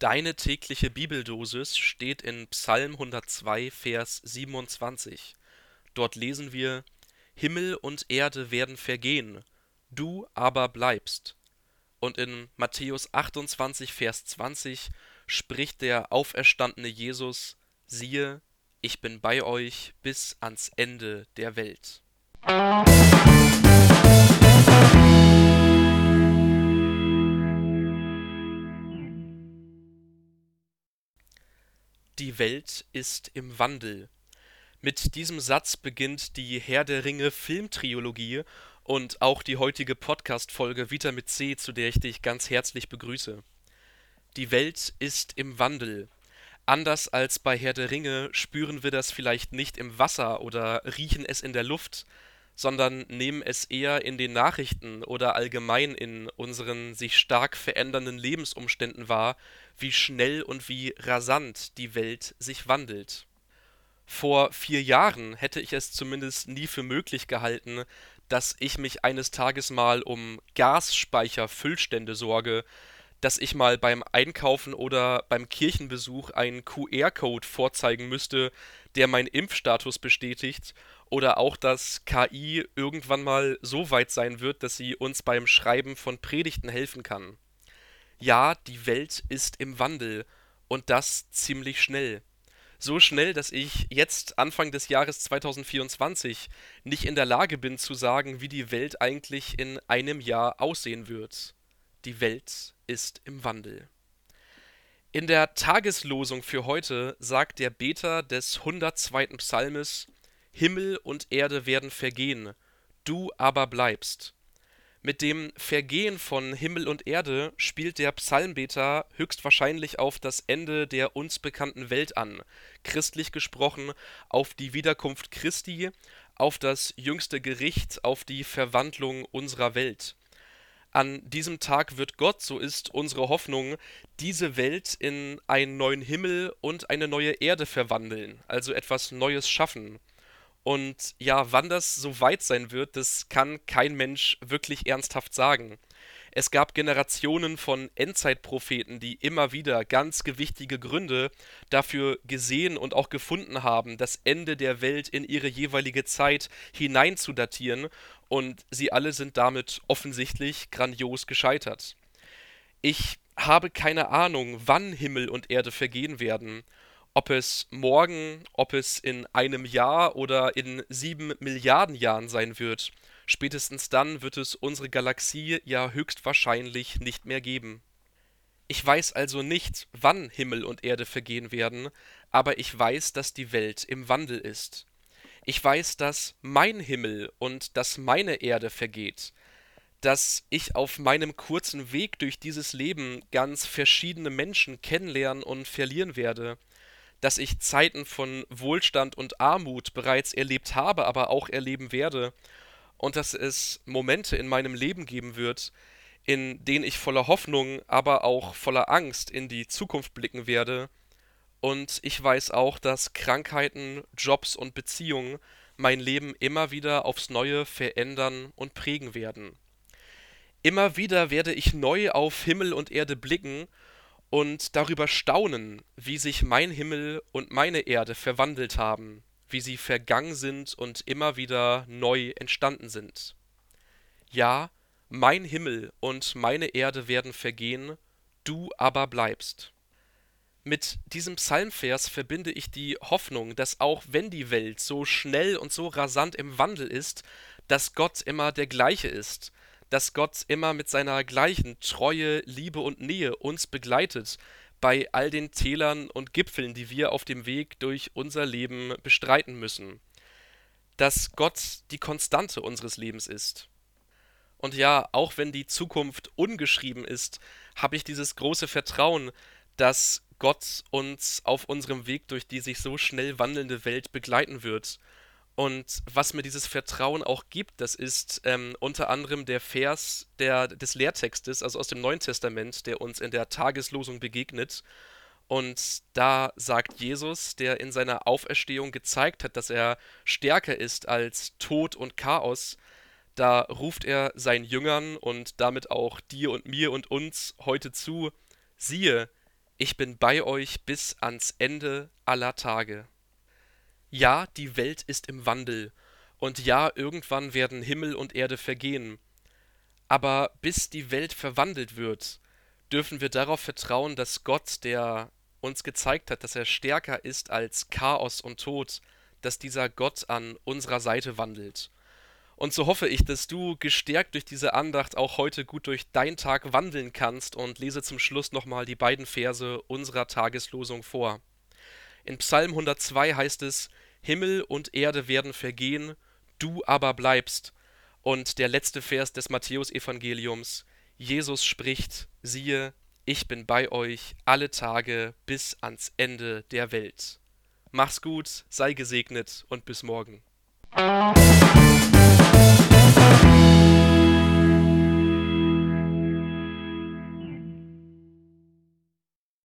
Deine 0.00 0.34
tägliche 0.34 0.88
Bibeldosis 0.88 1.76
steht 1.76 2.22
in 2.22 2.46
Psalm 2.46 2.92
102, 2.92 3.70
Vers 3.70 4.22
27. 4.24 5.34
Dort 5.92 6.14
lesen 6.14 6.54
wir: 6.54 6.84
Himmel 7.34 7.74
und 7.74 8.06
Erde 8.08 8.50
werden 8.50 8.78
vergehen, 8.78 9.44
du 9.90 10.26
aber 10.32 10.70
bleibst. 10.70 11.36
Und 11.98 12.16
in 12.16 12.48
Matthäus 12.56 13.12
28, 13.12 13.92
Vers 13.92 14.24
20 14.24 14.88
spricht 15.26 15.82
der 15.82 16.10
auferstandene 16.10 16.88
Jesus: 16.88 17.58
Siehe, 17.86 18.40
ich 18.80 19.02
bin 19.02 19.20
bei 19.20 19.42
euch 19.42 19.92
bis 20.00 20.34
ans 20.40 20.70
Ende 20.76 21.26
der 21.36 21.56
Welt. 21.56 22.00
Die 32.20 32.38
Welt 32.38 32.84
ist 32.92 33.30
im 33.32 33.58
Wandel. 33.58 34.10
Mit 34.82 35.14
diesem 35.14 35.40
Satz 35.40 35.78
beginnt 35.78 36.36
die 36.36 36.60
Herr 36.60 36.84
der 36.84 37.06
Ringe 37.06 37.30
Filmtrilogie 37.30 38.42
und 38.82 39.22
auch 39.22 39.42
die 39.42 39.56
heutige 39.56 39.94
Podcast-Folge 39.94 40.90
Vita 40.90 41.12
mit 41.12 41.30
C, 41.30 41.56
zu 41.56 41.72
der 41.72 41.88
ich 41.88 41.98
dich 41.98 42.20
ganz 42.20 42.50
herzlich 42.50 42.90
begrüße. 42.90 43.42
Die 44.36 44.50
Welt 44.50 44.92
ist 44.98 45.32
im 45.36 45.58
Wandel. 45.58 46.10
Anders 46.66 47.08
als 47.08 47.38
bei 47.38 47.56
Herr 47.56 47.72
der 47.72 47.90
Ringe 47.90 48.28
spüren 48.32 48.82
wir 48.82 48.90
das 48.90 49.10
vielleicht 49.10 49.54
nicht 49.54 49.78
im 49.78 49.98
Wasser 49.98 50.42
oder 50.42 50.82
riechen 50.98 51.24
es 51.24 51.40
in 51.40 51.54
der 51.54 51.64
Luft, 51.64 52.04
sondern 52.60 53.06
nehmen 53.08 53.40
es 53.40 53.64
eher 53.64 54.04
in 54.04 54.18
den 54.18 54.34
Nachrichten 54.34 55.02
oder 55.02 55.34
allgemein 55.34 55.94
in 55.94 56.28
unseren 56.36 56.94
sich 56.94 57.16
stark 57.16 57.56
verändernden 57.56 58.18
Lebensumständen 58.18 59.08
wahr, 59.08 59.38
wie 59.78 59.92
schnell 59.92 60.42
und 60.42 60.68
wie 60.68 60.94
rasant 60.98 61.78
die 61.78 61.94
Welt 61.94 62.34
sich 62.38 62.68
wandelt. 62.68 63.24
Vor 64.04 64.52
vier 64.52 64.82
Jahren 64.82 65.36
hätte 65.36 65.58
ich 65.58 65.72
es 65.72 65.90
zumindest 65.90 66.48
nie 66.48 66.66
für 66.66 66.82
möglich 66.82 67.28
gehalten, 67.28 67.84
dass 68.28 68.56
ich 68.58 68.76
mich 68.76 69.06
eines 69.06 69.30
Tages 69.30 69.70
mal 69.70 70.02
um 70.02 70.38
Gasspeicherfüllstände 70.54 72.14
sorge, 72.14 72.66
dass 73.20 73.38
ich 73.38 73.54
mal 73.54 73.78
beim 73.78 74.02
Einkaufen 74.12 74.74
oder 74.74 75.24
beim 75.28 75.48
Kirchenbesuch 75.48 76.30
einen 76.30 76.64
QR-Code 76.64 77.46
vorzeigen 77.46 78.08
müsste, 78.08 78.52
der 78.94 79.06
meinen 79.06 79.28
Impfstatus 79.28 79.98
bestätigt, 79.98 80.74
oder 81.10 81.38
auch, 81.38 81.56
dass 81.56 82.04
KI 82.04 82.64
irgendwann 82.76 83.22
mal 83.22 83.58
so 83.62 83.90
weit 83.90 84.10
sein 84.10 84.40
wird, 84.40 84.62
dass 84.62 84.76
sie 84.76 84.94
uns 84.94 85.22
beim 85.22 85.46
Schreiben 85.46 85.96
von 85.96 86.18
Predigten 86.18 86.68
helfen 86.68 87.02
kann. 87.02 87.36
Ja, 88.20 88.54
die 88.54 88.86
Welt 88.86 89.24
ist 89.28 89.56
im 89.58 89.78
Wandel 89.78 90.24
und 90.68 90.88
das 90.88 91.28
ziemlich 91.30 91.80
schnell. 91.82 92.22
So 92.78 93.00
schnell, 93.00 93.34
dass 93.34 93.50
ich 93.50 93.88
jetzt 93.90 94.38
Anfang 94.38 94.70
des 94.70 94.88
Jahres 94.88 95.20
2024 95.20 96.48
nicht 96.84 97.04
in 97.04 97.14
der 97.14 97.26
Lage 97.26 97.58
bin 97.58 97.76
zu 97.76 97.92
sagen, 97.92 98.40
wie 98.40 98.48
die 98.48 98.70
Welt 98.70 99.02
eigentlich 99.02 99.58
in 99.58 99.78
einem 99.88 100.20
Jahr 100.20 100.60
aussehen 100.60 101.08
wird. 101.08 101.54
Die 102.06 102.20
Welt 102.22 102.74
ist 102.86 103.20
im 103.24 103.44
Wandel. 103.44 103.88
In 105.12 105.26
der 105.26 105.54
Tageslosung 105.54 106.42
für 106.42 106.64
heute 106.64 107.14
sagt 107.18 107.58
der 107.58 107.68
Beter 107.68 108.22
des 108.22 108.60
102. 108.60 109.26
Psalmes 109.36 110.06
Himmel 110.50 110.96
und 110.96 111.26
Erde 111.30 111.66
werden 111.66 111.90
vergehen, 111.90 112.54
du 113.04 113.30
aber 113.36 113.66
bleibst. 113.66 114.32
Mit 115.02 115.20
dem 115.20 115.52
Vergehen 115.58 116.18
von 116.18 116.54
Himmel 116.54 116.88
und 116.88 117.06
Erde 117.06 117.52
spielt 117.58 117.98
der 117.98 118.12
Psalmbeter 118.12 119.06
höchstwahrscheinlich 119.14 119.98
auf 119.98 120.18
das 120.18 120.44
Ende 120.46 120.86
der 120.86 121.16
uns 121.16 121.38
bekannten 121.38 121.90
Welt 121.90 122.16
an, 122.16 122.40
christlich 122.82 123.30
gesprochen 123.30 123.92
auf 124.30 124.54
die 124.54 124.72
Wiederkunft 124.72 125.30
Christi, 125.30 125.90
auf 126.34 126.58
das 126.58 126.94
jüngste 126.96 127.42
Gericht, 127.42 128.04
auf 128.04 128.24
die 128.24 128.44
Verwandlung 128.44 129.26
unserer 129.26 129.74
Welt. 129.74 130.16
An 130.92 131.22
diesem 131.28 131.60
Tag 131.60 131.98
wird 131.98 132.16
Gott, 132.16 132.42
so 132.42 132.58
ist 132.58 132.92
unsere 132.92 133.28
Hoffnung, 133.28 133.76
diese 134.18 134.56
Welt 134.56 134.94
in 134.98 135.40
einen 135.46 135.76
neuen 135.76 136.02
Himmel 136.02 136.52
und 136.60 136.90
eine 136.90 137.06
neue 137.06 137.32
Erde 137.32 137.64
verwandeln, 137.64 138.42
also 138.48 138.72
etwas 138.72 139.12
Neues 139.12 139.48
schaffen. 139.48 140.00
Und 140.62 141.14
ja, 141.18 141.52
wann 141.52 141.68
das 141.68 141.94
so 141.94 142.20
weit 142.20 142.42
sein 142.42 142.70
wird, 142.70 142.96
das 142.96 143.28
kann 143.28 143.64
kein 143.66 143.94
Mensch 143.94 144.36
wirklich 144.44 144.86
ernsthaft 144.86 145.32
sagen. 145.32 145.78
Es 146.32 146.50
gab 146.50 146.74
Generationen 146.74 147.56
von 147.56 147.90
Endzeitpropheten, 147.96 149.00
die 149.00 149.14
immer 149.14 149.52
wieder 149.52 149.84
ganz 149.84 150.22
gewichtige 150.22 150.78
Gründe 150.78 151.30
dafür 151.70 152.18
gesehen 152.24 152.76
und 152.76 152.94
auch 152.94 153.08
gefunden 153.08 153.62
haben, 153.64 153.96
das 153.96 154.20
Ende 154.24 154.56
der 154.56 154.80
Welt 154.80 155.08
in 155.08 155.24
ihre 155.24 155.48
jeweilige 155.48 156.04
Zeit 156.04 156.48
hineinzudatieren, 156.72 157.88
und 158.30 158.64
sie 158.70 158.92
alle 158.92 159.12
sind 159.12 159.36
damit 159.36 159.82
offensichtlich 159.88 160.70
grandios 160.70 161.26
gescheitert. 161.26 161.96
Ich 162.80 163.18
habe 163.36 163.70
keine 163.70 164.10
Ahnung, 164.10 164.60
wann 164.64 164.92
Himmel 164.92 165.28
und 165.28 165.50
Erde 165.50 165.72
vergehen 165.72 166.20
werden, 166.20 166.62
ob 167.12 167.30
es 167.30 167.66
morgen, 167.70 168.44
ob 168.52 168.72
es 168.72 169.00
in 169.00 169.26
einem 169.32 169.64
Jahr 169.64 170.14
oder 170.14 170.56
in 170.56 170.84
sieben 170.88 171.34
Milliarden 171.40 171.96
Jahren 171.96 172.28
sein 172.28 172.60
wird, 172.60 172.92
spätestens 173.26 173.88
dann 173.88 174.22
wird 174.22 174.36
es 174.36 174.54
unsere 174.54 174.88
Galaxie 174.88 175.60
ja 175.64 175.90
höchstwahrscheinlich 175.90 177.00
nicht 177.00 177.26
mehr 177.26 177.40
geben. 177.40 177.82
Ich 178.68 178.86
weiß 178.86 179.12
also 179.14 179.42
nicht, 179.42 179.88
wann 179.90 180.30
Himmel 180.30 180.64
und 180.64 180.84
Erde 180.84 181.04
vergehen 181.04 181.50
werden, 181.50 181.88
aber 182.30 182.58
ich 182.60 182.78
weiß, 182.78 183.12
dass 183.12 183.34
die 183.34 183.50
Welt 183.50 183.82
im 183.82 184.08
Wandel 184.08 184.38
ist. 184.38 184.86
Ich 185.44 185.62
weiß, 185.62 185.96
dass 185.96 186.34
mein 186.42 186.80
Himmel 186.80 187.32
und 187.38 187.76
dass 187.76 187.98
meine 187.98 188.36
Erde 188.36 188.70
vergeht, 188.70 189.32
dass 190.00 190.44
ich 190.50 190.74
auf 190.74 190.98
meinem 190.98 191.36
kurzen 191.36 191.92
Weg 191.92 192.18
durch 192.18 192.38
dieses 192.38 192.72
Leben 192.72 193.22
ganz 193.32 193.66
verschiedene 193.66 194.30
Menschen 194.30 194.80
kennenlernen 194.80 195.42
und 195.42 195.66
verlieren 195.66 196.16
werde, 196.16 196.58
dass 197.20 197.38
ich 197.38 197.58
Zeiten 197.58 198.06
von 198.06 198.44
Wohlstand 198.48 199.16
und 199.16 199.40
Armut 199.40 199.92
bereits 199.92 200.32
erlebt 200.32 200.74
habe, 200.74 201.06
aber 201.06 201.30
auch 201.30 201.48
erleben 201.48 201.92
werde, 201.92 202.32
und 202.96 203.16
dass 203.16 203.32
es 203.34 203.80
Momente 203.86 204.36
in 204.36 204.46
meinem 204.46 204.74
Leben 204.74 205.06
geben 205.06 205.36
wird, 205.36 205.72
in 206.24 206.62
denen 206.64 206.84
ich 206.84 206.98
voller 206.98 207.26
Hoffnung, 207.26 207.80
aber 207.86 208.24
auch 208.24 208.54
voller 208.54 208.90
Angst 208.90 209.30
in 209.30 209.48
die 209.48 209.66
Zukunft 209.66 210.12
blicken 210.12 210.46
werde, 210.46 210.90
und 211.60 211.98
ich 212.02 212.22
weiß 212.22 212.50
auch, 212.50 212.78
dass 212.78 213.12
Krankheiten, 213.12 214.02
Jobs 214.16 214.56
und 214.56 214.74
Beziehungen 214.74 215.38
mein 215.76 216.00
Leben 216.00 216.34
immer 216.40 216.70
wieder 216.70 217.04
aufs 217.04 217.30
Neue 217.30 217.64
verändern 217.64 218.52
und 218.56 218.74
prägen 218.74 219.14
werden. 219.14 219.56
Immer 220.62 220.96
wieder 220.96 221.30
werde 221.30 221.54
ich 221.54 221.72
neu 221.72 222.10
auf 222.10 222.44
Himmel 222.44 222.72
und 222.72 222.92
Erde 222.92 223.16
blicken 223.16 223.66
und 224.28 224.76
darüber 224.76 225.08
staunen, 225.08 225.82
wie 225.96 226.18
sich 226.18 226.42
mein 226.42 226.70
Himmel 226.70 227.22
und 227.32 227.50
meine 227.50 227.80
Erde 227.80 228.14
verwandelt 228.14 228.76
haben, 228.76 229.22
wie 229.48 229.60
sie 229.60 229.76
vergangen 229.76 230.34
sind 230.34 230.74
und 230.74 231.02
immer 231.06 231.36
wieder 231.36 231.86
neu 231.88 232.32
entstanden 232.36 232.88
sind. 232.88 233.34
Ja, 234.30 234.70
mein 235.08 235.44
Himmel 235.44 235.92
und 235.98 236.34
meine 236.36 236.66
Erde 236.66 237.08
werden 237.08 237.32
vergehen, 237.32 237.96
du 238.44 238.70
aber 238.78 239.06
bleibst. 239.06 239.72
Mit 240.62 240.98
diesem 241.06 241.36
Psalmvers 241.36 242.08
verbinde 242.08 242.52
ich 242.52 242.70
die 242.70 242.98
Hoffnung, 243.00 243.56
dass 243.56 243.80
auch 243.80 244.02
wenn 244.08 244.28
die 244.28 244.50
Welt 244.50 244.78
so 244.78 245.06
schnell 245.06 245.56
und 245.56 245.72
so 245.72 245.88
rasant 245.88 246.34
im 246.34 246.58
Wandel 246.58 246.86
ist, 246.86 247.22
dass 247.66 247.94
Gott 247.94 248.20
immer 248.20 248.52
der 248.52 248.66
gleiche 248.66 249.08
ist, 249.08 249.52
dass 249.88 250.12
Gott 250.12 250.44
immer 250.48 250.74
mit 250.74 250.88
seiner 250.88 251.24
gleichen 251.24 251.80
Treue, 251.80 252.40
Liebe 252.40 252.80
und 252.80 253.00
Nähe 253.00 253.34
uns 253.36 253.66
begleitet 253.66 254.36
bei 254.82 255.08
all 255.12 255.30
den 255.30 255.50
Tälern 255.50 256.10
und 256.10 256.34
Gipfeln, 256.34 256.74
die 256.74 256.90
wir 256.90 257.12
auf 257.12 257.24
dem 257.24 257.46
Weg 257.46 257.78
durch 257.80 258.10
unser 258.14 258.44
Leben 258.44 258.94
bestreiten 259.02 259.58
müssen. 259.58 260.00
Dass 260.96 261.32
Gott 261.32 261.60
die 261.90 261.98
Konstante 261.98 262.60
unseres 262.60 262.98
Lebens 262.98 263.26
ist. 263.26 263.68
Und 264.58 264.74
ja, 264.74 265.08
auch 265.12 265.38
wenn 265.38 265.52
die 265.52 265.66
Zukunft 265.66 266.30
ungeschrieben 266.36 267.06
ist, 267.06 267.40
habe 267.76 267.96
ich 267.96 268.04
dieses 268.04 268.36
große 268.36 268.68
Vertrauen, 268.68 269.32
dass 269.76 270.22
Gott 270.40 270.82
uns 270.90 271.42
auf 271.44 271.66
unserem 271.66 272.08
Weg 272.08 272.26
durch 272.26 272.48
die 272.48 272.58
sich 272.58 272.78
so 272.78 272.98
schnell 272.98 273.38
wandelnde 273.38 273.84
Welt 273.84 274.10
begleiten 274.10 274.64
wird 274.64 274.98
und 275.60 276.02
was 276.10 276.32
mir 276.32 276.40
dieses 276.40 276.66
Vertrauen 276.66 277.22
auch 277.22 277.44
gibt, 277.50 277.82
das 277.82 277.94
ist 277.94 278.40
ähm, 278.44 278.74
unter 278.80 279.10
anderem 279.10 279.44
der 279.44 279.60
Vers 279.60 280.26
der, 280.38 280.68
des 280.68 280.94
Lehrtextes, 280.94 281.62
also 281.62 281.78
aus 281.78 281.88
dem 281.88 282.00
Neuen 282.00 282.18
Testament, 282.18 282.86
der 282.86 283.02
uns 283.02 283.20
in 283.20 283.30
der 283.30 283.50
Tageslosung 283.50 284.20
begegnet. 284.20 284.82
Und 285.48 286.02
da 286.14 286.54
sagt 286.56 287.00
Jesus, 287.00 287.56
der 287.56 287.78
in 287.80 287.92
seiner 287.92 288.26
Auferstehung 288.26 288.90
gezeigt 288.90 289.44
hat, 289.44 289.54
dass 289.54 289.68
er 289.68 289.98
stärker 290.24 290.78
ist 290.78 291.08
als 291.10 291.52
Tod 291.58 291.94
und 291.94 292.16
Chaos, 292.16 292.78
da 293.34 293.60
ruft 293.60 294.06
er 294.06 294.32
seinen 294.36 294.64
Jüngern 294.64 295.18
und 295.18 295.60
damit 295.60 295.90
auch 295.90 296.20
dir 296.20 296.52
und 296.52 296.66
mir 296.66 296.90
und 296.90 297.10
uns 297.10 297.54
heute 297.60 297.92
zu, 297.92 298.30
siehe, 298.78 299.28
ich 299.80 299.96
bin 299.96 300.18
bei 300.18 300.42
euch 300.42 300.82
bis 300.82 301.16
ans 301.22 301.54
Ende 301.58 302.10
aller 302.26 302.54
Tage. 302.54 303.08
Ja, 304.10 304.46
die 304.58 304.76
Welt 304.76 305.00
ist 305.00 305.26
im 305.26 305.46
Wandel, 305.46 305.90
und 306.38 306.58
ja, 306.58 306.92
irgendwann 306.94 307.54
werden 307.54 307.80
Himmel 307.80 308.14
und 308.14 308.34
Erde 308.34 308.58
vergehen. 308.58 309.18
Aber 310.06 310.50
bis 310.60 310.90
die 310.90 311.10
Welt 311.10 311.32
verwandelt 311.32 311.96
wird, 311.96 312.40
dürfen 312.92 313.22
wir 313.22 313.30
darauf 313.30 313.60
vertrauen, 313.60 314.16
dass 314.16 314.44
Gott, 314.44 314.84
der 314.84 315.32
uns 315.62 315.82
gezeigt 315.82 316.30
hat, 316.30 316.44
dass 316.44 316.56
er 316.56 316.66
stärker 316.66 317.24
ist 317.24 317.48
als 317.48 317.88
Chaos 317.88 318.42
und 318.42 318.60
Tod, 318.60 319.00
dass 319.40 319.58
dieser 319.58 319.88
Gott 319.88 320.28
an 320.28 320.58
unserer 320.64 321.00
Seite 321.00 321.38
wandelt. 321.38 321.90
Und 322.60 322.74
so 322.74 322.84
hoffe 322.84 323.08
ich, 323.08 323.24
dass 323.24 323.46
du 323.46 323.74
gestärkt 323.78 324.34
durch 324.34 324.44
diese 324.44 324.74
Andacht 324.74 325.16
auch 325.16 325.38
heute 325.38 325.64
gut 325.64 325.86
durch 325.86 326.10
deinen 326.12 326.36
Tag 326.36 326.74
wandeln 326.74 327.10
kannst 327.10 327.56
und 327.56 327.78
lese 327.78 328.02
zum 328.02 328.18
Schluss 328.18 328.52
nochmal 328.52 328.84
die 328.84 328.96
beiden 328.96 329.24
Verse 329.24 329.80
unserer 329.86 330.26
Tageslosung 330.26 331.02
vor. 331.02 331.40
In 332.22 332.36
Psalm 332.36 332.72
102 332.72 333.32
heißt 333.32 333.62
es, 333.62 333.88
Himmel 334.20 334.60
und 334.60 334.92
Erde 334.92 335.26
werden 335.26 335.54
vergehen, 335.54 336.16
du 336.58 336.82
aber 336.86 337.14
bleibst. 337.14 337.72
Und 338.20 338.58
der 338.58 338.68
letzte 338.68 339.00
Vers 339.00 339.32
des 339.32 339.48
Matthäusevangeliums, 339.48 340.84
Jesus 341.16 341.64
spricht, 341.64 342.28
siehe, 342.42 342.92
ich 343.24 343.48
bin 343.48 343.64
bei 343.64 343.90
euch 343.90 344.34
alle 344.44 344.70
Tage 344.70 345.32
bis 345.46 345.78
ans 345.80 346.12
Ende 346.18 346.64
der 346.72 346.92
Welt. 346.92 347.40
Mach's 347.90 348.20
gut, 348.20 348.66
sei 348.68 348.92
gesegnet 348.92 349.64
und 349.70 349.86
bis 349.86 350.02
morgen. 350.02 350.42